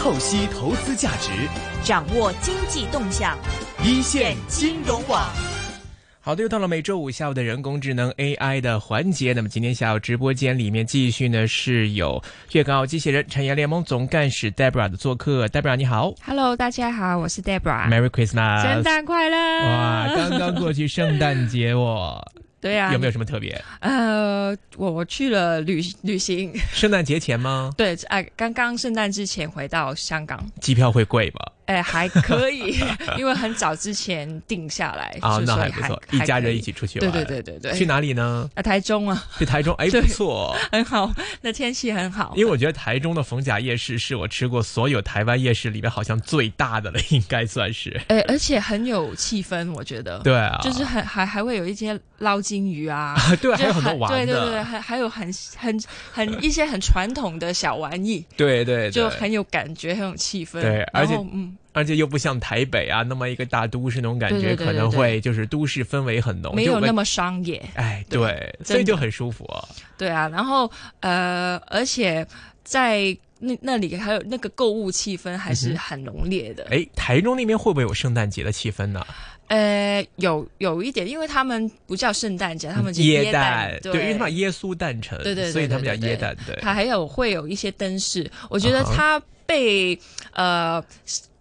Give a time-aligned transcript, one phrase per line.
[0.00, 1.30] 透析投资价值，
[1.84, 3.36] 掌握经济动向，
[3.84, 5.28] 一线金融网。
[6.22, 9.34] 好的，又到了每周五下午的人工智能 AI 的环节。
[9.34, 15.46] 那么今天下午直播间里面继续呢是有粤港澳机器人产业联盟总干事 Debra 的做客。
[15.48, 17.86] Debra 你好，Hello，大家好，我是 Debra。
[17.90, 19.36] ，Merry Christmas，圣诞快乐！
[19.66, 22.26] 哇，刚刚过去圣诞节哦，
[22.60, 23.58] 对啊，有没有什么特别？
[23.80, 27.70] 呃，我我去了旅旅行，圣诞节前吗？
[27.76, 31.40] 对，哎、刚刚圣诞之前回到香港，机票会贵吗？
[31.70, 32.74] 哎，还可以，
[33.18, 36.60] 因为很早之前定下来啊，那还不错，一家人一。
[36.60, 37.10] 起出去玩。
[37.10, 38.48] 对对对对，去哪里呢？
[38.54, 40.54] 啊，台中啊，去台中，哎， 不错。
[40.70, 41.10] 很好，
[41.40, 42.34] 那天气很好。
[42.36, 47.98] 因为我觉得台中的逢甲夜市是我吃过所有台湾夜市里面好像最大的了，应该算是。
[48.08, 50.18] 哎，而且很有气氛，我觉得。
[50.18, 54.26] 对啊，就是很还还会有一些捞金鱼啊，对，还有很多玩的。
[54.26, 55.82] 对对对，还还有很很
[56.12, 60.60] 很一些很传统的小玩意，对对对，就很有感觉，很有气氛。
[60.60, 67.62] 对而且嗯，而且又不像台北啊那么一个大都市那种感觉，可能会就是都市氛围很浓，没有那么商业。
[67.74, 69.68] 哎，对对，所以就很舒服啊。
[69.96, 72.26] 对啊，然后呃，而且
[72.64, 76.66] 在那那里还有那个购物气氛还是很浓烈的。
[76.70, 79.06] 哎，台中那边会不会有圣诞节的气氛呢？
[79.48, 86.56] 呃，有有一点，因为他们不叫圣诞节，他们叫耶诞，对，因为他们耶稣诞辰，对对对所以他们叫耶诞，对。
[86.60, 89.98] 它还有会有一些灯饰，我觉得啊哈它被、
[90.34, 90.80] 呃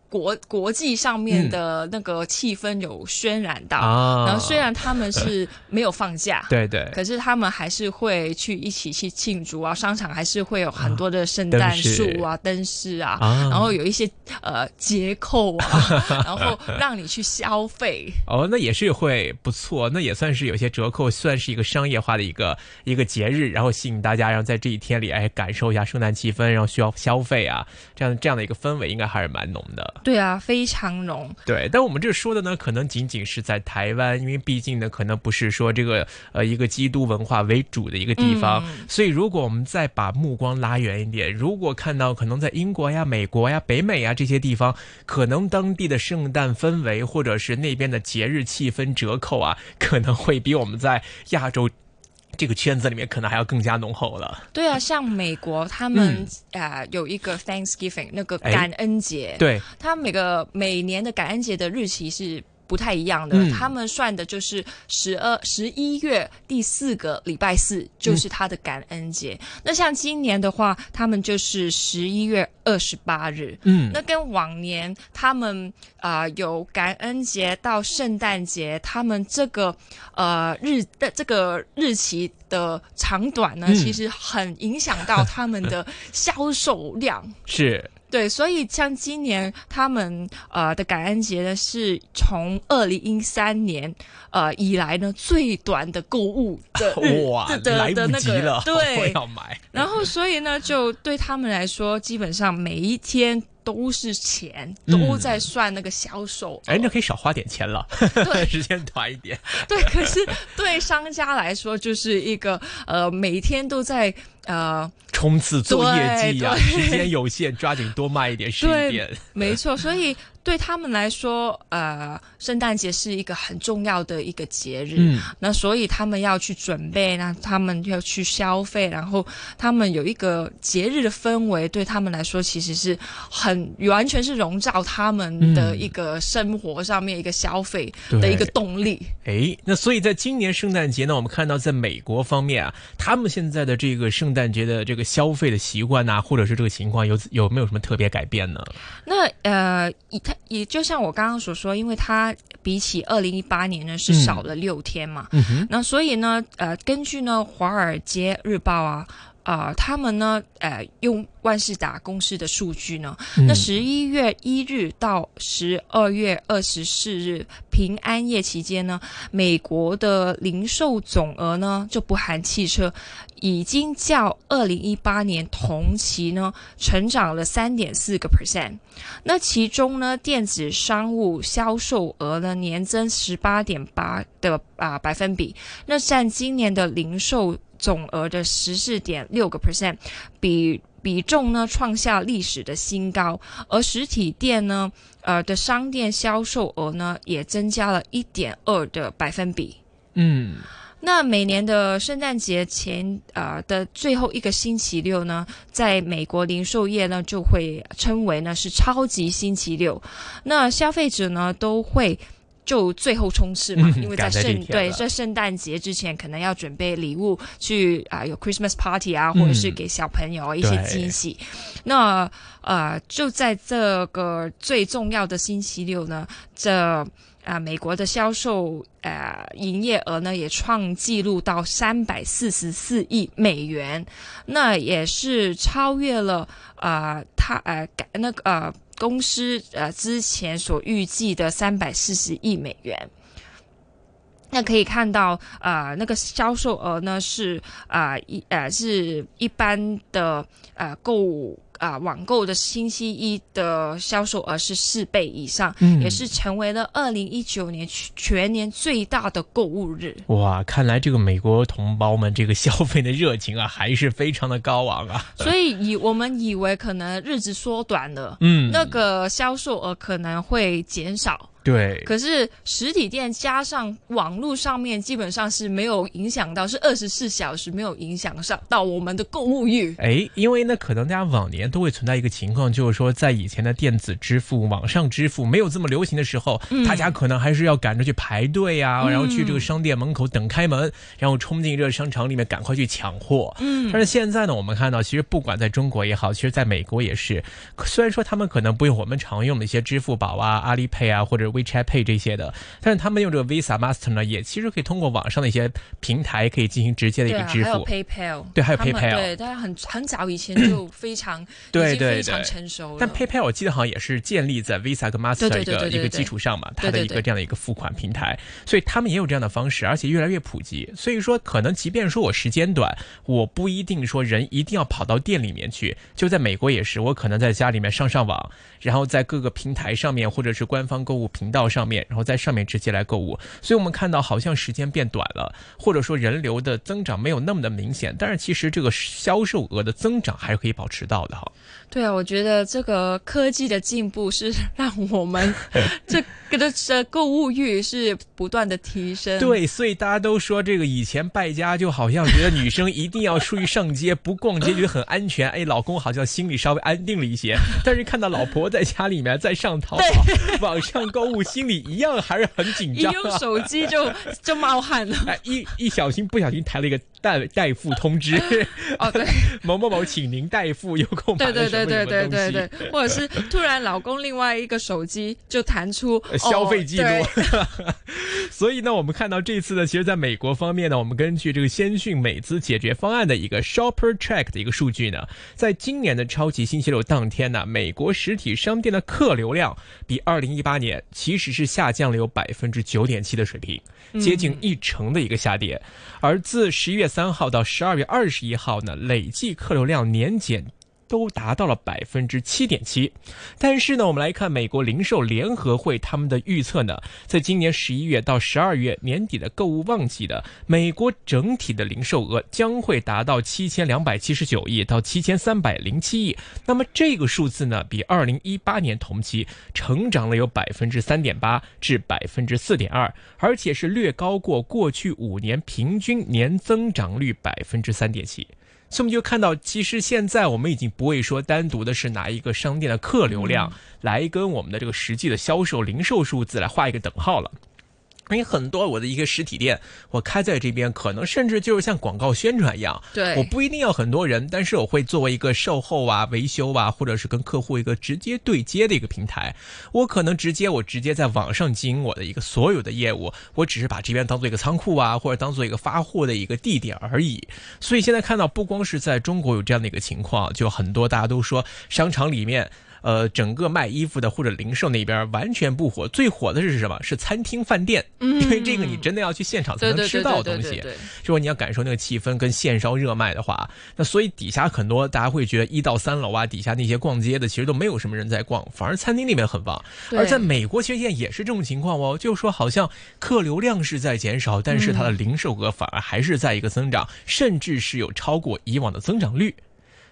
[0.09, 3.77] 国国际上面的那个气氛有渲染到。
[3.77, 14.09] 啊然后虽然他们是没有放假， 对对，可是他们还是会去一起去庆祝啊，商场还是会有很多的圣诞树啊、灯饰啊，啊然后有一些
[14.41, 15.67] 呃折扣啊，
[16.25, 18.11] 然后让你去消费。
[18.27, 29.98] 哦，那也是会不错，那也算是有些折扣，算是一个商业化的一个一个节日，然后吸引大家，然后在这一天里哎感受一下圣诞气氛，然后需要消费啊，这样这样的一个氛围应该还是蛮浓的。
[30.03, 31.29] 对啊，非常浓。
[31.45, 44.75] 对，但我们这说的呢，可能仅仅是在台湾，因为毕竟呢，可能不是说这个呃一个基督文化为主的一个地方，嗯所以如果我们再把目光拉远一点，如果看到可能在英国呀、美国呀、北美呀这些地方，
[45.05, 51.69] 可能当地的圣诞氛围或者是那边的节日气氛折扣啊，可能会比我们在亚洲。
[52.39, 54.45] 这个圈子里面可能还要更加浓厚了。
[54.53, 69.37] 对啊，像美国他们、呃有一个 Thanksgiving 那个感恩节，对，他每个每年的感恩节的日期是不太一样的，嗯他们算的就是十二十一月第四个礼拜四就是他的感恩节。
[69.63, 73.57] 那像今年的话，他们就是十一月二十八日。
[73.63, 79.75] 嗯，那跟往年他们啊、呃有感恩节到圣诞节，他们这个
[80.13, 87.23] 呃日的这个日期的长短呢，嗯其实很影响到他们的 销售量。
[87.45, 93.93] 是对，所以像今年他们呃的感恩节呢，是从二零一三年
[94.31, 96.95] 呃以来呢最短的购物的
[97.29, 99.55] 哇，的的那个对， 要买。
[99.71, 106.61] 然后所以呢，就对他们来说，基本上每一天都是钱，嗯都在算那个销售额。
[106.65, 109.39] 哎，那可以少花点钱了，对 时间短一点。
[109.67, 110.19] 对，可是
[110.55, 114.13] 对商家来说，就是一个呃每天都在
[114.49, 119.07] 呃冲刺做业绩呀、时间有限，抓紧多卖一点是一点。
[119.33, 124.95] 没错，所以对他们来说，呃，圣诞节是一个很重要的一个节日。
[124.97, 129.25] 嗯，那所以他们要去准备，那他们要去消费，然后
[129.57, 132.97] 他们有一个节日的氛围，对他们来说其实是
[133.29, 139.01] 很完全是笼罩他们的一个生活上面一个消费的一个动力。
[139.25, 148.63] 哎，那所以在今年圣诞节呢，我们看到在美国方面啊，他们现在的这个圣诞节的这个消费的习惯呐、或者是这个情况有有没有什么特别改变呢？
[149.05, 155.27] 那呃，以它也就像我刚刚所说，因为它比起二零一八年呢是嗯少了六天嘛，
[155.67, 159.07] 那所以呢，呃，根据呢《华尔街日报》啊。
[159.49, 169.01] 啊、他们呢，呃，用万事达公司的数据呢，嗯那十一月一日到十二月二十四日平安夜期间呢，
[169.31, 172.93] 美国的零售总额呢，就不含汽车，
[173.41, 178.77] 已经较二零一八年同期呢成长了三点四个 percent。
[179.23, 185.55] 那其中呢，电子商务销售额呢年增十八点八的啊、百分比，
[185.87, 189.97] 那占今年的零售总额的十四点六个 percent，
[190.39, 193.39] 比比重呢创下历史的新高，
[193.69, 194.91] 而实体店呢，
[195.21, 199.77] 呃的商店销售额呢也增加了一点二的百分比。
[200.15, 200.57] 嗯，
[200.99, 210.01] 那每年的圣诞节前呃的最后一个星期六呢，在美国零售业呢就会称为呢是超级星期六，
[210.43, 212.19] 那消费者呢都会。
[212.69, 221.35] 就最后冲刺嘛，因为在圣对在圣诞节之前，可能要准备礼物去啊，有 Christmas party 啊，或者是给小朋友一些惊喜。
[221.83, 222.29] 那
[222.61, 226.71] 呃，就在这个最重要的星期六呢，这
[227.43, 234.05] 啊美国的销售呃营业额呢也创纪录到三百四十四亿美元，
[234.45, 238.71] 那也是超越了啊他呃改那个呃。
[238.99, 243.09] 公司呃之前所预计的三百四十亿美元，
[244.51, 251.57] 那可以看到呃那个销售额呢是啊一呃是一般的呃购物。
[251.79, 260.15] 啊，网购的星期一的销售额是四倍以上，也是成为了二零一九年全年最大的购物日。
[260.27, 265.25] 哇，看来这个美国同胞们这个消费的热情啊，还是非常的高昂啊。
[265.35, 271.48] 所以以我们以为可能日子缩短了，嗯，那个销售额可能会减少。
[271.61, 279.93] 对，可是实体店加上网络上面基本上是没有影响到，是二十四小时没有影响上到我们的购物欲。
[279.97, 293.53] 哎，因为呢，可能大家往年都会存在一个情况，就是说在以前的电子支付、网上支付没有这么流行的时候，大家可能还是要赶着去排队啊，然后去这个商店门口等开门，然后冲进这个商场里面赶快去抢货。
[293.59, 297.43] 嗯，但是现在呢，我们看到其实不管在中国也好，其实在美国也是，
[297.85, 301.48] 虽然说他们可能不用我们常用的一些支付宝啊、阿里 Pay 啊或者。
[301.51, 307.65] WeChat Pay 这些的，但是他们用这个 Visa、Master 呢，也其实可以通过网上的一些平台可以进行直接的一个支付。
[307.65, 312.97] 还有 PayPal，对，还有 PayPal，对，大家很很早以前就 非常对对非常成熟了。
[312.99, 320.91] 但 PayPal 我记得好像也是建立在 Visa 跟 Master 一个一个基础上嘛，它的一个这样的一个付款平台，所以他们也有这样的方式，而且越来越普及。
[320.95, 325.95] 所以说，可能即便说我时间短，我不一定说人一定要跑到店里面去。
[326.15, 341.49] 就在美国也是，我可能在家里面上上网，然后在各个平台上面或者是官方购物频道上面，然后在上面直接来购物，所以我们看到好像时间变短了，或者说人流的增长没有那么的明显，但是其实这个销售额的增长还是可以保持到的哈。
[341.89, 345.53] 对啊，我觉得这个科技的进步是 让我们
[346.05, 349.39] 这个的购物欲是不断的提升。
[349.39, 357.55] 对，所以大家都说这个以前败家就好像觉得女生一定要出去上街，不逛街觉得很安全，哎，老公好像心里稍微安定了一些。
[357.83, 360.03] 但是看到老婆在家里面在上淘宝、
[360.61, 363.11] 网上购物，心里一样还是很紧张。
[363.11, 364.11] 一用手机就
[364.41, 366.99] 就冒汗了， 哎，一一小心不小心抬了一个。
[367.21, 368.35] 代代付通知。
[368.97, 369.25] 哦，对，
[369.63, 377.07] 某某某，请您代付，有空 对对对对对对对，或者是突然老公另外一个手机就弹出 消费记录，
[378.49, 389.75] 所以呢，我们看到这次呢，其实在美国方面呢，我们根据这个先讯美资解决方案的一个 Shopper Track 的一个数据呢，在今年的超级星期六当天呢，美国实体商店的客流量
[390.07, 393.81] 比二零一八年其实是下降了有百分之九点七的水平，
[394.19, 395.81] 接近一成的一个下跌，
[396.21, 397.08] 而自十一月。
[397.09, 400.71] 三号到十二月二十一号呢，累计客流量年减
[401.09, 403.11] 都达到了百分之七点七。
[403.57, 416.37] 但是呢，我们来看美国零售联合会他们的预测呢，在今年十一月到十二月年底的购物旺季的美国整体的零售额将会达到七千两百七十九亿到七千三百零七亿。
[416.65, 428.47] 那么这个数字呢，比二零一八年同期成长了有百分之三点八至百分之四点二，而且是略高过过去五年平均年增长率百分之三点七。
[428.89, 437.51] 所以我们就看到，其实现在我们已经不会说单独的是拿一个商店的客流量来跟我们的这个实际的销售零售数字来画一个等号了。
[438.29, 439.79] 因为很多我的一个实体店，
[440.11, 443.01] 我开在这边，可能甚至就是像广告宣传一样。
[443.13, 449.55] 对，我不一定要很多人，但是我会作为一个售后啊、维修啊，或者是跟客户一个直接对接的一个平台。
[449.91, 457.47] 我可能直接我直接在网上经营我的一个所有的业务，我只是把这边当做一个仓库啊，或者当做一个发货的一个地点而已。
[457.79, 462.69] 所以现在看到，不光是在中国有这样的一个情况，就很多大家都说商场里面。
[463.01, 466.97] 呃，整个卖衣服的或者零售那边完全不火，最火的是什么？
[467.01, 470.81] 是餐厅饭店，因为这个你真的要去现场才能吃到东西。
[471.21, 479.83] 就说你要感受那个气氛跟现烧热卖的话，那所以底下很多大家会觉得一到三楼啊，底下那些逛街的其实都没有什么人在逛，反而餐厅里面很旺。
[480.11, 482.89] 而在美国其实现在也是这种情况哦，就是说好像
[483.19, 489.55] 客流量是在减少，但是它的零售额反而还是在一个增长，甚至是有超过以往的增长率。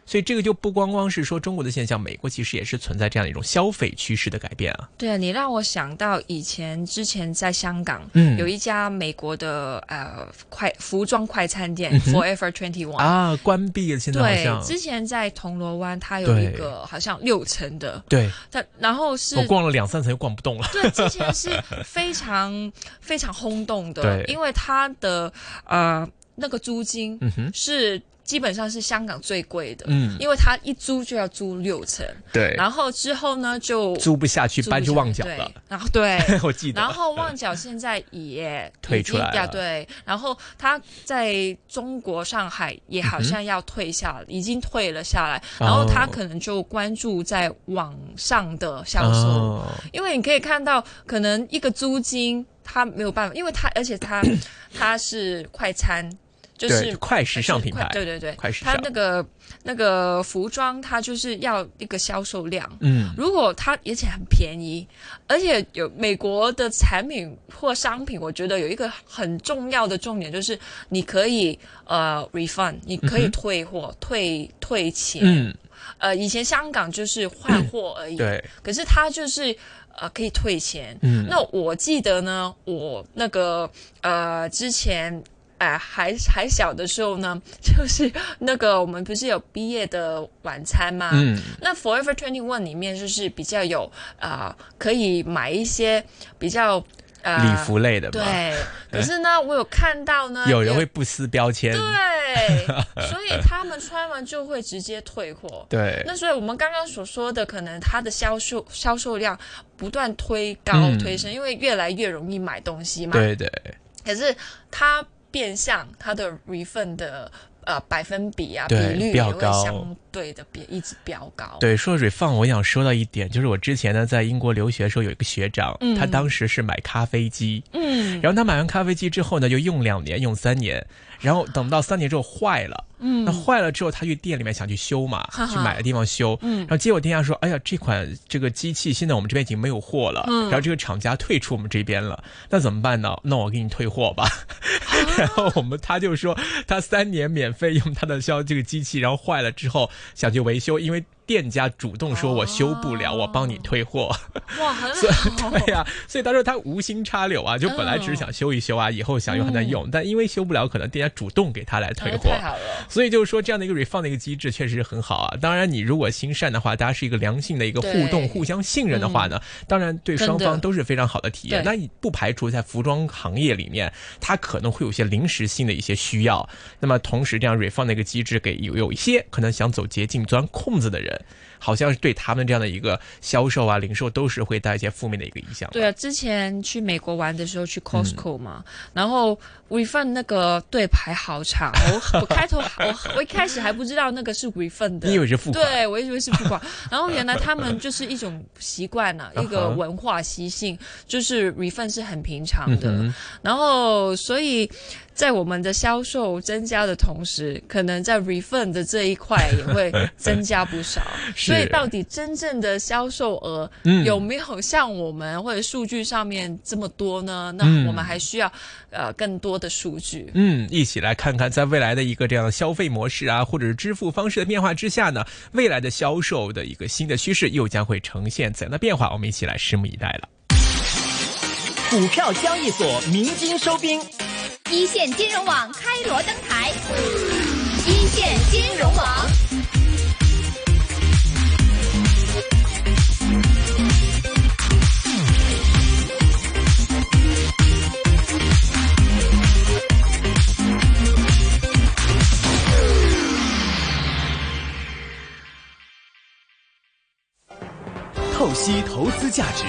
[0.07, 4.89] 所以这个就不光光是说中国的现象，美国其实也是存在这样的一种消费趋势的改变啊。
[4.97, 8.37] 对啊，你让我想到以前之前在香港，嗯。
[8.37, 12.95] 有一家美国的呃快服装快餐店、嗯 Forever Twenty One。
[12.95, 18.31] 啊，关闭了，现在好对，之前在铜锣湾，它有一个好像六层的，对。
[18.49, 20.67] 它然后是我逛了两三层又逛不动了。
[20.71, 21.49] 对，之前是
[21.83, 22.71] 非常
[23.01, 25.33] 非常轰动的 对，因为它的
[25.65, 35.50] 呃那个租金嗯哼，是基本上是香港最贵的，嗯，因为它一租就要租六层，对，然后之后呢就租不下去，搬去旺角了。
[35.69, 36.19] 然后对。
[36.43, 39.48] 我记得，然后旺角现在也 退出来了。
[39.48, 49.67] 对，然后它在中国上海也好像要退下来，已经退了下来，然后它哦可能就关注在网上的销售，哦。
[49.93, 54.22] 因为你可以看到，可能一个租金它没有办法，因为它而且它
[54.77, 56.10] 它是快餐，
[56.57, 59.23] 就是快时尚品牌对对对，快时尚它那个
[59.61, 62.67] 那个服装，它就是要一个销售量。
[62.79, 64.87] 嗯，如果它而且很便宜，
[65.27, 70.57] 而且有美国的产品或商品，我觉得有一个很重要的重点就是
[70.89, 75.21] 你可以呃 refund，你可以退货、退退钱。
[75.23, 75.55] 嗯，
[75.99, 79.55] 呃，以前香港就是换货而已，对，可是它就是
[79.95, 80.97] 呃可以退钱。
[81.03, 83.69] 嗯，那我记得呢，我那个
[84.01, 85.23] 呃之前。
[85.57, 91.09] 哎、还还小的时候呢，就是 那个我们不是有毕业的晚餐吗？
[91.13, 96.03] 嗯，那 Forever Twenty One 里面就是比较有啊、呃可以买一些
[96.37, 96.83] 比较
[97.23, 98.55] 呃礼服类的嘛，对，
[98.91, 102.67] 可是呢，我有看到呢，有人会不撕标签，对，
[103.09, 105.65] 所以他们穿完就会直接退货。
[105.67, 109.37] 对，那所以我们刚刚所说的，可能它的销售销售量
[109.75, 113.13] 不断推高、嗯推升，因为越来越容易买东西嘛。。
[113.13, 113.51] 对对，
[114.05, 114.33] 可是
[114.69, 115.03] 它
[115.38, 117.32] 变相它的 refund 的
[117.63, 121.58] 呃百分比啊比对率也会相对的比一直飙高。
[121.60, 125.96] 对，说 refund，我想说到一点，就是我之前呢在英国留学的时候，有一个学长，嗯。
[125.96, 128.20] 他当时是买咖啡机，嗯。
[128.20, 130.84] 然后他买完咖啡机之后呢，就用两年，用三年，
[131.20, 133.24] 然后等到三年之后坏了，嗯。
[133.25, 135.53] 那坏了之后，他去店里面想去修嘛，哈哈。
[135.53, 136.60] 去买的地方修，嗯。
[136.62, 140.44] 然后结果店家说，哎呀，这款这个机器现在我们这边已经没有货了，嗯。
[140.44, 143.15] 然后这个厂家退出我们这边了，那怎么办呢？
[143.22, 144.25] 那我给你退货吧。
[145.17, 154.07] 然后我们他就说，他三年免费用他的消这个机器，然后坏了之后想去维修，因为店家主动说我修不了，哦我帮你退货。
[154.60, 155.51] 哇，很好。
[155.51, 162.31] 对呀、所以他说他无心插柳啊，就本来只是想修一修啊，以后想用还能用，但因为修不了，可能店家主动给他来退货。
[162.89, 165.38] 所以就是说，这样的一个 refund 的一个机制确实很好啊。
[165.41, 171.62] 当然，你如果心善的话，大家是一个良性的一个互动、互相信任的话呢，当然对双方都是非常好的体验。
[171.65, 173.91] 那你不排除在服装行业里面，
[174.22, 176.48] 它可能会有些临时性的一些需要。
[176.79, 181.16] 那么同时，这样 refund 的一个机制，给有有一些可能想走捷径、钻空子的人，
[181.59, 185.69] 好像是对他们这样的一个销售啊、零售都是会带一些负面的一个影响。
[185.71, 191.71] 对啊，之前去美国玩的时候去 Costco 嘛，然后 refund 那个队排好长，
[192.13, 195.65] 我我开头我 我一开始还不知道那个是 refund 的，你以为是付款？
[195.65, 202.91] 对，我以为是付款，然后原来他们就是一种习惯 呐、一个文化习性，就是 refund 是很平常的。
[202.91, 204.69] 嗯然后，所以
[205.17, 211.01] 在我们的销售增加的同时，可能在 refund 的这一块也会增加不少。
[211.36, 217.51] 所以，到底真正的销售额嗯有没有像我们或者数据上面这么多呢？
[217.57, 218.51] 那嗯我们还需要
[218.91, 220.29] 呃更多的数据。
[220.36, 229.12] 嗯，一起来看看，在未来的一个这样的消费模式啊，或者是支付方式的变化之下呢，未来的销售的一个新的趋势又将会呈现怎样的变化？
[229.12, 230.29] 我们一起来拭目以待了。
[231.89, 234.00] 股票交易所鸣金收兵，
[234.69, 236.71] 一线金融网开锣登台，
[237.86, 239.27] 一线金融网。
[258.33, 259.63] 透析投资价值，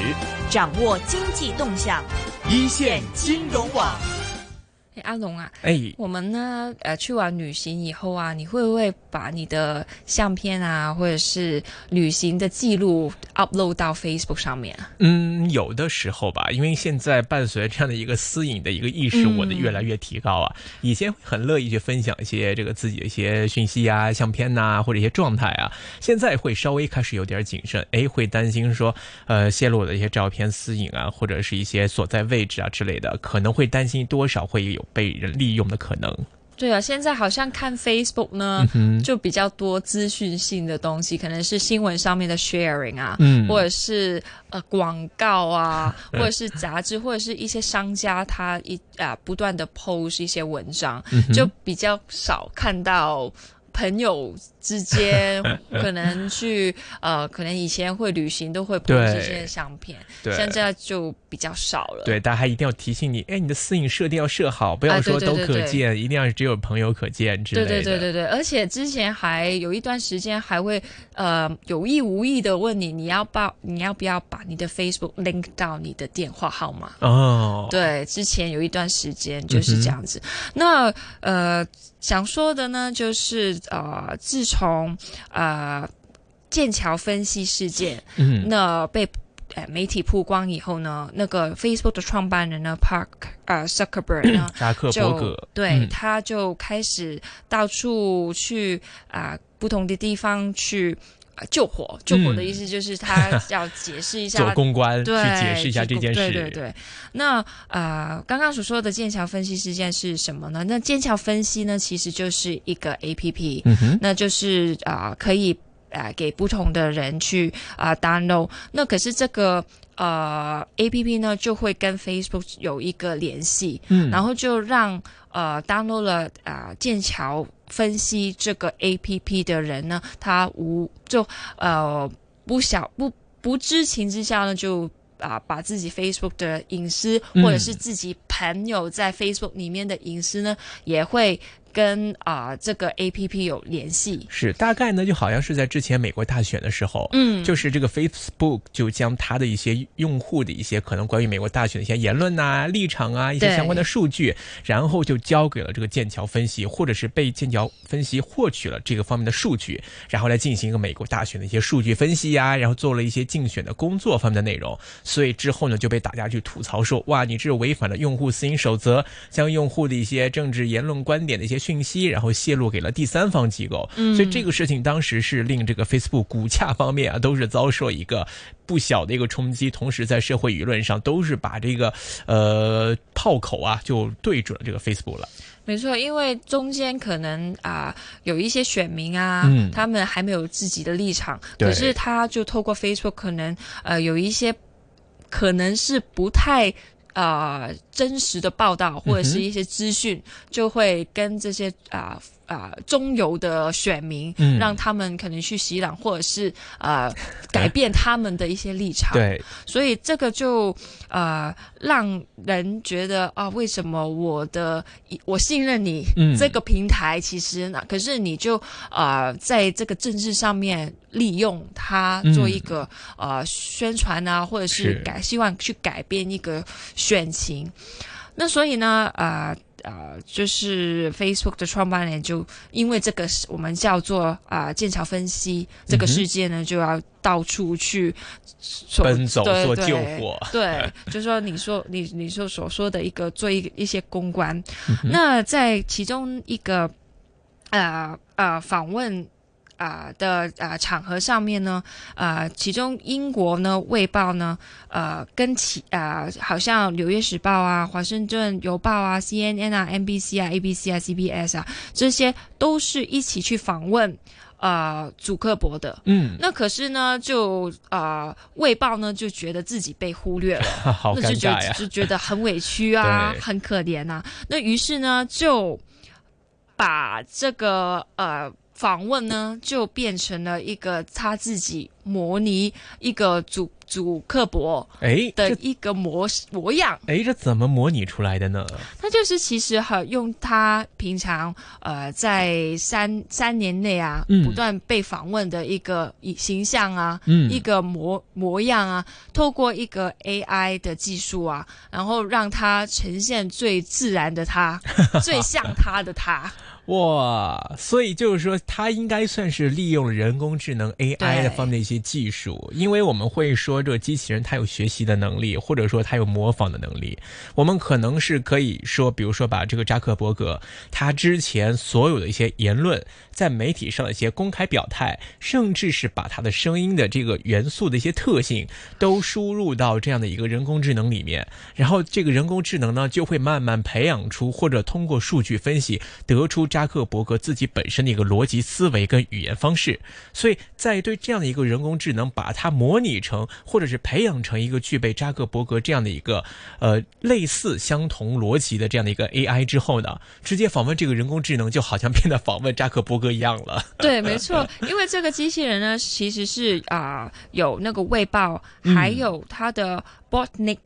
[0.51, 2.03] 掌握经济动向，
[2.51, 3.97] 一线金融网。
[4.99, 14.91] 哎，阿龙啊，哎，我们呢，呃，去完旅行以后啊，你会不会把你的相片啊，或者是旅行的记录 upload 到 Facebook 上面啊？
[14.99, 20.57] 嗯，有的时候吧，因为现在伴随这样的一个私隐的一个意识，嗯我的越来越提高啊。
[20.81, 28.95] 以前很乐意去分享一些这个自己的一些讯息啊、相片呐、或者一些状态啊，现在会稍微开始有点谨慎，哎，会担心说，
[29.27, 36.15] 呃，泄露我的一些照片私隐啊，或者是一些所在位置啊之类的，可能会担心多少会有被人利用的可能。
[36.57, 53.33] 对啊，现在好像看 Facebook 呢，嗯，就比较多资讯性的东西，可能是新闻上面的 sharing 啊，嗯或者是呃广告啊， 或者是杂志，或者是一些商家他一啊、不断的 post 一些文章，嗯就比较少看到。
[53.79, 62.03] 朋友之间 可能去呃，可能以前会旅行都会对这些相片，对现在就比较少了。
[62.05, 67.85] 对，大家还一定要提醒你，哎，你的私隐设定要设好，不要说都对对对可见，一定要只有朋友可见之类对的。
[67.85, 70.83] 对对对对，而且之前还有一段时间还会
[71.15, 76.91] 呃有意无意的问你，你要报你要不要把你的 Facebook link 到你的电话号码？
[76.99, 80.21] 哦，对，之前有一段时间就是这样子。
[80.55, 81.65] 那呃，
[82.01, 84.97] 想说的呢，就是呃，自从
[85.31, 85.89] 呃
[86.51, 89.09] 剑桥分析事件，嗯，那被
[89.55, 93.07] 呃媒体曝光以后呢，那个 Facebook 的创办人呢，Park
[93.47, 95.89] 呃 Zuckerberg 呢， 扎克伯就格，对，嗯。
[95.89, 101.18] 他就开始到处去啊、不同的地方去、啊
[101.51, 101.99] 救火。
[102.05, 106.21] 救火的意思就是他 要解释一下做公关去对，解释一下这件事。
[106.21, 106.75] 对对对。
[107.13, 110.65] 那呃，刚刚所说的剑桥分析事件是什么呢？
[110.65, 115.57] 那剑桥分析呢，其实就是一个 A P P，、嗯哼，那就是啊、可以
[115.91, 118.51] 啊、给不同的人去啊、download。
[118.73, 119.65] 那可是这个
[119.97, 125.03] 呃 A P P 呢，就会跟 Facebook 有一个联系，嗯，然后就让
[125.33, 132.11] 呃 download 了啊、剑桥分析这个 A P P 的人呢，他无就呃
[132.45, 141.41] 不想不不知情之下呢，就啊、把自己 Facebook 的隐私，嗯或者是自己朋友在 Facebook 里面的隐私呢，也会
[141.73, 144.27] 跟啊、这个 A P P 有联系。
[144.29, 147.43] 是大概呢，就好像是在之前美国大选的时候，嗯。
[147.45, 154.35] 就是这个 Facebook 就将它的一些用户的一些可能关于美国大选的一些言论呐、立场啊、一些相关的数据，
[154.65, 178.27] 然后就交给了这个剑桥分析，或者是被剑桥分析获取了这个方面的数据，然后来进行一个美国大选的一些数据分析呀、然后做了一些竞选的工作方面的内容，所以之后呢就被大家去吐槽说，哇，你这是违反了用户私隐守则，将用户的一些政治言论观点的一些讯息，然后泄露给了第三方机构，嗯所以这个事情当时是令这个 Facebook 股价方面啊都是遭受一个
[178.67, 181.93] 不小的一个冲击，同时在社会舆论上都是把这个
[182.27, 185.29] 呃炮口啊就对准了这个 Facebook 了。
[185.65, 194.55] 没错，因为中间可能啊、有一些选民啊，嗯他们还没有自己的立场，对可是他就透过 Facebook 可能呃有一些
[195.29, 196.73] 可能是不太。
[197.15, 204.57] 呃，真实的报道或者是一些资讯，就会跟这些啊啊、中游的选民，嗯。
[204.57, 207.13] 让他们可能去洗脑，或者是呃
[207.51, 209.13] 改变他们的一些立场。
[209.15, 210.75] 对，所以这个就
[211.09, 214.85] 呃让人觉得啊，为什么我的
[215.25, 216.37] 我信任你、嗯。
[216.39, 225.03] 这个平台，其实呢，可是你就呃在这个政治上面利用它嗯做一个、呃宣传啊，或者是是。
[225.05, 227.71] 改希望去改变一个选情。
[228.35, 238.15] 那所以呢，呃呃，就是 Facebook 的创办人就因为这个我们叫做啊、呃剑桥分析这个事件呢，就要到处去
[239.03, 240.39] 奔走做救火。
[240.53, 244.57] 对，就说你说你你说所说的一个做一一些公关，
[244.89, 246.89] 嗯那在其中一个
[247.71, 249.27] 呃呃访问。
[249.79, 251.83] 啊、的啊、场合上面呢，
[252.15, 264.19] 啊，其中英国呢《卫报》呢，呃，跟其啊、好像《纽约时报》啊、《华盛顿邮报》啊、CNN 啊、NBC 啊、ABC 啊、CBS 啊，这些都是一起去访问
[264.59, 265.97] 呃祖克伯的。
[266.05, 275.79] 嗯，那可是呢，就啊，《卫报》呢就觉得自己被忽略了， 好那就觉就觉得很委屈啊，很可怜啊、那于是呢，就
[276.77, 286.97] 把这个呃访问呢，就变成了一个他自己模拟一个主主刻薄哎，的一个模模样。
[287.09, 288.65] 哎这怎么模拟出来的呢？
[289.01, 304.81] 他就是其实哈用他平常呃在三三年内啊，嗯不断被访问的一个形象啊，嗯一个模模样啊，透过一个 AI 的技术啊，然后让他呈现最自然的他，
[305.25, 306.49] 最像他的他。
[306.89, 317.19] 哇，所以就是说，它应该算是利用了人工智能 AI 的方面的一些技术，因为我们会说这个机器人它有学习的能力，或者说它有模仿的能力。
[317.55, 320.59] 我们可能是可以说，比如说把这个扎克伯格
[320.91, 328.67] 他之前所有的一些言论，在媒体上的一些公开表态，甚至是把他的声音的这个元素的一些特性
[328.99, 339.99] 都输入到这样的一个人工智能里面，然后这个人工智能呢就会慢慢培养出，或者通过数据分析得出扎克伯格自己本身的一个逻辑思维跟语言方式。
[340.33, 346.45] 所以在对这样的一个人工智能，把它模拟成或者是培养成一个具备扎克伯格这样的一个
[346.79, 353.85] 呃类似相同逻辑的这样的一个 AI 之后呢，直接访问这个人工智能就好像变得访问扎克伯格一样了。
[353.99, 360.79] 对，没错， 因为这个机器人呢，其实是啊、有那个卫报，嗯还有它的 Botnik。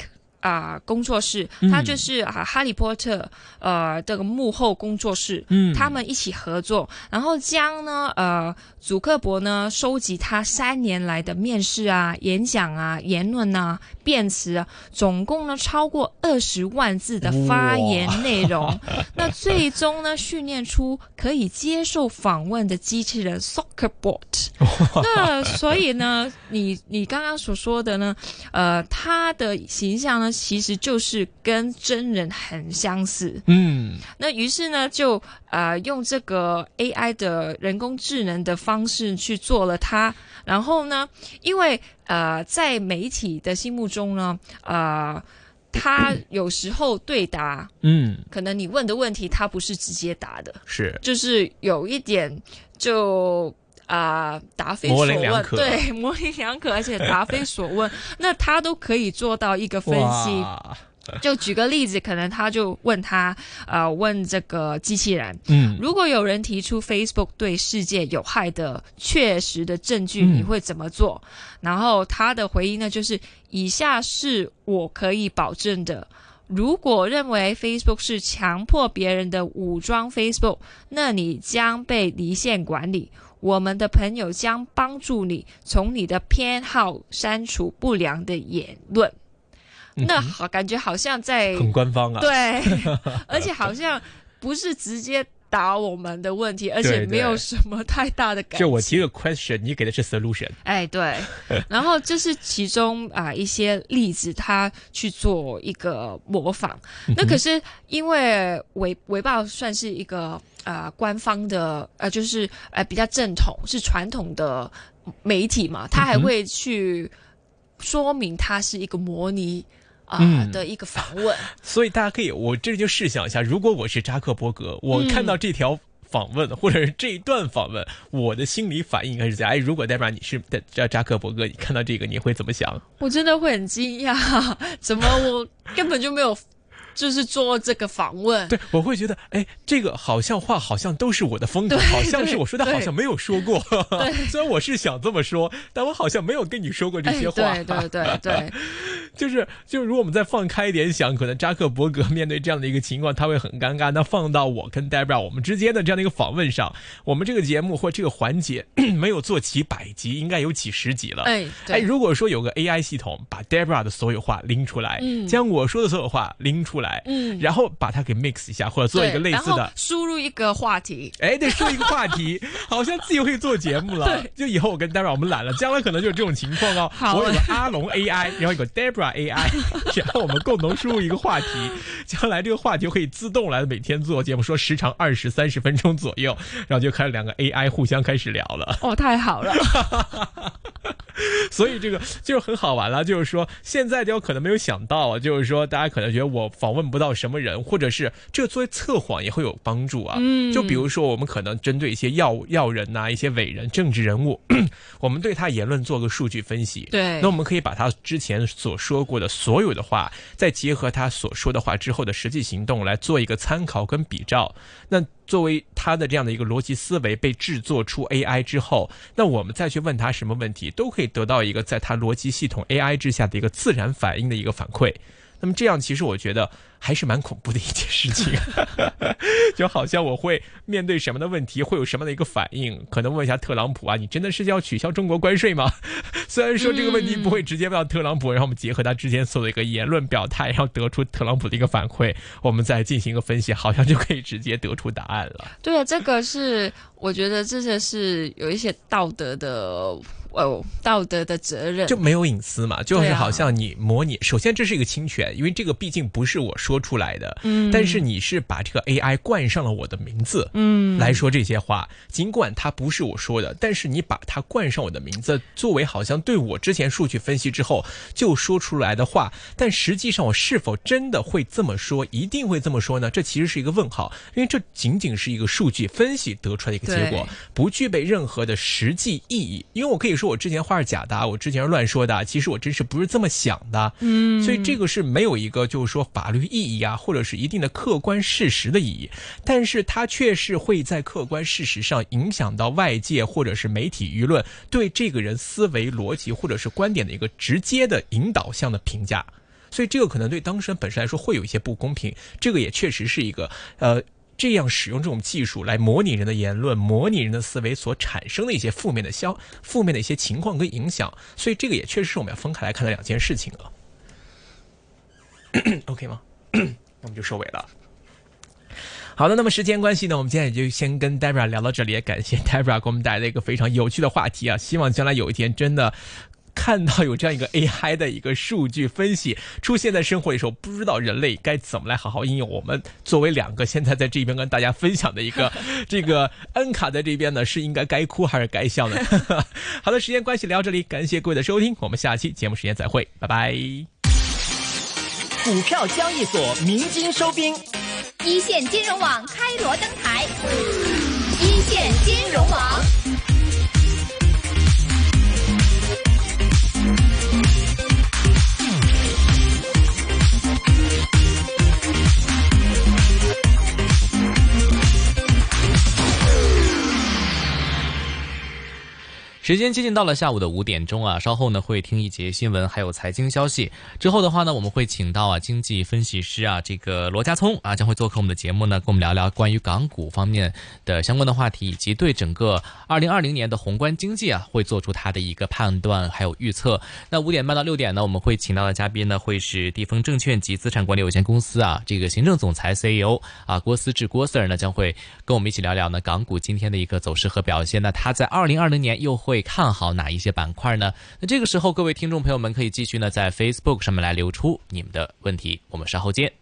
[0.43, 3.27] 啊、工作室，他就是啊，哈利波特
[3.59, 18.79] 呃这个幕后工作室，嗯他们一起合作，然后将呢呃祖克伯呢收集他三年来的面试啊、演讲啊、言论啊、辩词啊，总共呢超过二十万字的发言内容。
[19.15, 24.49] 那最终呢训练出可以接受访问的机器人 Soccer Bot。
[25.17, 28.17] 那所以呢，你你刚刚所说的呢，
[28.51, 33.41] 呃，他的形象呢其实就是跟真人很相似。
[33.47, 40.15] 嗯那于是呢，就呃用这个 AI 的人工智能的方式去做了它。
[40.45, 41.09] 然后呢，
[41.43, 45.23] 因为呃在媒体的心目中呢，呃，
[45.71, 52.43] 他有时候对答，嗯，可能你问的问题他不是直接答的，是就是有一点
[52.77, 53.55] 就。
[53.93, 60.43] 啊、答非所问，可对，模棱两可，而且答非所问， 那他都可以做到一个分析。
[61.21, 71.21] 就举个例子，可能他就问他，呃，问这个机器人，嗯如果有人提出 Facebook 对世界有害的确实的证据，嗯你会怎么做？
[71.61, 76.07] 然后他的回应呢，就是以下是我可以保证的。
[76.47, 83.11] 如果认为 Facebook 是强迫别人的武装 Facebook，那你将被离线管理。
[83.43, 89.13] 我们的朋友将帮助你从你的偏好删除不良的言论。
[89.97, 92.21] 那好，感觉好像在嗯很官方啊。
[92.21, 92.63] 对，
[93.27, 94.01] 而且好像
[94.39, 98.97] 不是直接答我们的问题，而且没有什么太大的感就我提。
[98.99, 100.49] 个 question，你给的是 solution。
[100.63, 101.15] 哎，对，
[101.69, 106.81] 然后这是其中啊、一些例子，他去做一个模仿。
[107.07, 114.71] 嗯那可是因为维维报算是一个啊、官方的呃，就是呃比较正统，是传统的
[115.23, 117.11] 媒体嘛，他还会去
[117.81, 119.63] 说明它是一个模拟
[120.13, 121.37] 啊、嗯的一个访问。
[121.63, 129.55] 所以大家可以，我这里就试想一下，如果我是扎克伯格，我嗯看到这条访问、或者是这一段访问，我的心理反应应该是怎样？
[129.55, 132.81] 哎，如果代表你是扎扎克伯格，你看到这个你会怎么想？
[132.99, 134.15] 我真的会很惊讶，
[134.81, 136.37] 怎么我根本就没有
[136.95, 138.49] 就是做这个访问？
[138.49, 143.61] 对，我会觉得，哎，这个好像话好像都是我的风格，好像是我说的，好像没有说过。
[144.31, 147.55] 虽然我是想这么说，但我好像没有跟你说过这哎，些话。
[147.55, 148.53] 对对对对，
[149.17, 153.91] 就是就是，如果我们再放开一点想，可能扎克伯格面对这样的一个情况，他会很尴尬。
[153.91, 156.75] 那放到我跟 Debra 我们之间的这样的一个访问上，
[157.05, 158.65] 我们这个节目或这个环节
[158.97, 161.25] 没有做几百集，应该有几十集了。
[161.25, 169.73] 哎哎，如果说有个 AI 系统把 Debra 的所有话拎出来，嗯将我说的所有话拎出来，嗯然后把它给 mix 一下，或者做一个类似的。
[169.77, 174.07] 输入一个话题，哎，得说一个话题， 好像自己会做节目了。
[174.07, 176.91] 对就以后我跟 Debra 我们懒了，将来可能就是这种情况哦。
[176.95, 179.51] 好我有个阿龙 AI，然后有个 Debra AI，
[179.97, 181.47] 然后我们共同输入一个话题，
[182.07, 186.37] 将来这个话题可以自动来每天做节目，说时长二十三十分钟左右，
[186.69, 188.79] 然后就开始两个 AI 互相开始聊了。
[188.83, 189.53] 哦，太好了，
[191.51, 200.17] 所以这个就是很好玩了，就是说现在就可能没有想到啊，就是说大家可能觉得我访问不到什么人，或者是这作为测谎也会有帮助啊。
[200.19, 204.41] 嗯就比如说我们可能针对一些要要人呐、一些伟人、政治人物，
[204.99, 206.89] 我们对他言论做个数据分析。
[206.91, 214.55] 对那我们可以把他之前所说过的所有的话，再结合他所说的话之后的实际行动来做一个参考跟比照。
[214.89, 224.95] 那作为他的这样的一个逻辑思维被制作出 AI 之后，那我们再去问他什么问题，都可以得到一个在他逻辑系统 AI 之下的一个自然反应的一个反馈。
[225.43, 228.33] 那么这样其实我觉得还是蛮恐怖的一件事情，
[229.57, 232.87] 就好像我会面对什么的问题，会有什么的一个反应？
[232.89, 235.69] 可能问一下特朗普啊，你真的是要取消中国关税吗？
[236.29, 245.51] 虽然说这个问题不会直接问到特朗普，然后我们结合他之前所有的一个言论表态，然后得出特朗普的一个反馈，我们再进行一个分析，好像就可以直接得出答案了。
[245.61, 249.99] 对啊，这个是我觉得这些是有一些道德的。
[250.35, 252.83] 哦，道德的责任就没有隐私嘛？
[252.83, 273.11] 就是好像你模拟，首先这是一个侵权，因为这个毕竟不是我说出来的，嗯，但是你是把这个 AI 冠上了我的名字，嗯，来说这些话，尽管它不是我说的，但是你把它冠上我的名字，作为好像对我之前数据分析之后就说出来的话，但实际上我是否真的会这么说，一定会这么说呢？
[273.11, 280.17] 这其实是一个问号，因为这仅仅是一个数据分析得出来的一个结果，不具备任何的实际意义，因为我可以。
[280.22, 289.11] 说我之前话是假的，我之前是乱说的，其实我真是不是这么想的，嗯，所以这个是没有一个就是说法律意义啊，或者是一定的客观事实的意义，
[289.45, 299.25] 但是它却是会在客观事实上影响到外界或者是媒体舆论对这个人思维逻辑或者是观点的一个直接的引导向的评价，
[299.71, 304.03] 所以这个可能对当事人本身来说会有一些不公平，这个也确实是一个呃。
[304.43, 313.73] 这样使用这种技术来模拟人的言论、模拟人的思维所产生的一些负面的消、负面的一些情况跟影响，所以这个也确实是我们要分开来看的两件事情了。
[315.87, 316.21] OK 吗？
[316.51, 316.61] 那
[317.03, 317.65] 我们就收尾了。
[319.15, 324.59] 好的，那么时间关系呢，我们今天也就先跟 Debra 聊到这里，也感谢 Debra 给我们带来一个非常有趣的话题啊！
[324.59, 325.95] 希望将来有一天真的。
[326.55, 332.49] 看到有这样一个 AI 的一个数据分析出现在生活里的时候，不知道人类该怎么来好好应用。
[332.49, 335.53] 我们作为两个现在在这边跟大家分享的一个
[335.89, 338.97] 这个恩卡在这边呢，是应该该哭还是该笑呢？
[339.83, 343.55] 好的，时间关系聊到这里，感谢各位的收听，我们下期节目时间再会，拜拜。
[345.45, 347.55] 股票交易所鸣金收兵，
[348.25, 350.25] 一线金融网开锣登台，
[351.41, 353.32] 一线金融网。
[369.53, 373.71] 时间接近到了下午的五点钟啊，稍后呢会听一节新闻，还有财经消息。
[373.99, 380.55] 之后的话呢，我们会请到啊经济分析师啊这个罗家聪啊将会做客我们的节目呢，跟我们聊聊关于港股方面
[380.87, 386.81] 的相关的话题，以及对整个二零二零年的宏观经济啊会做出他的一个判断还有预测。
[387.11, 397.83] 那五点半到六点呢，我们会请到的嘉宾呢会是地丰证券及资产管理有限公司啊这个行政总裁 CEO 啊郭思志郭 Sir 呢将会跟我们一起聊聊呢港股今天的一个走势和表现。
[397.83, 399.42] 那他在二零二零年又会。
[399.43, 400.93] 看好哪一些板块呢？
[401.21, 406.42] 那这个时候，各位听众朋友们可以继续呢在 Facebook 上面来留出你们的问题，我们稍后见。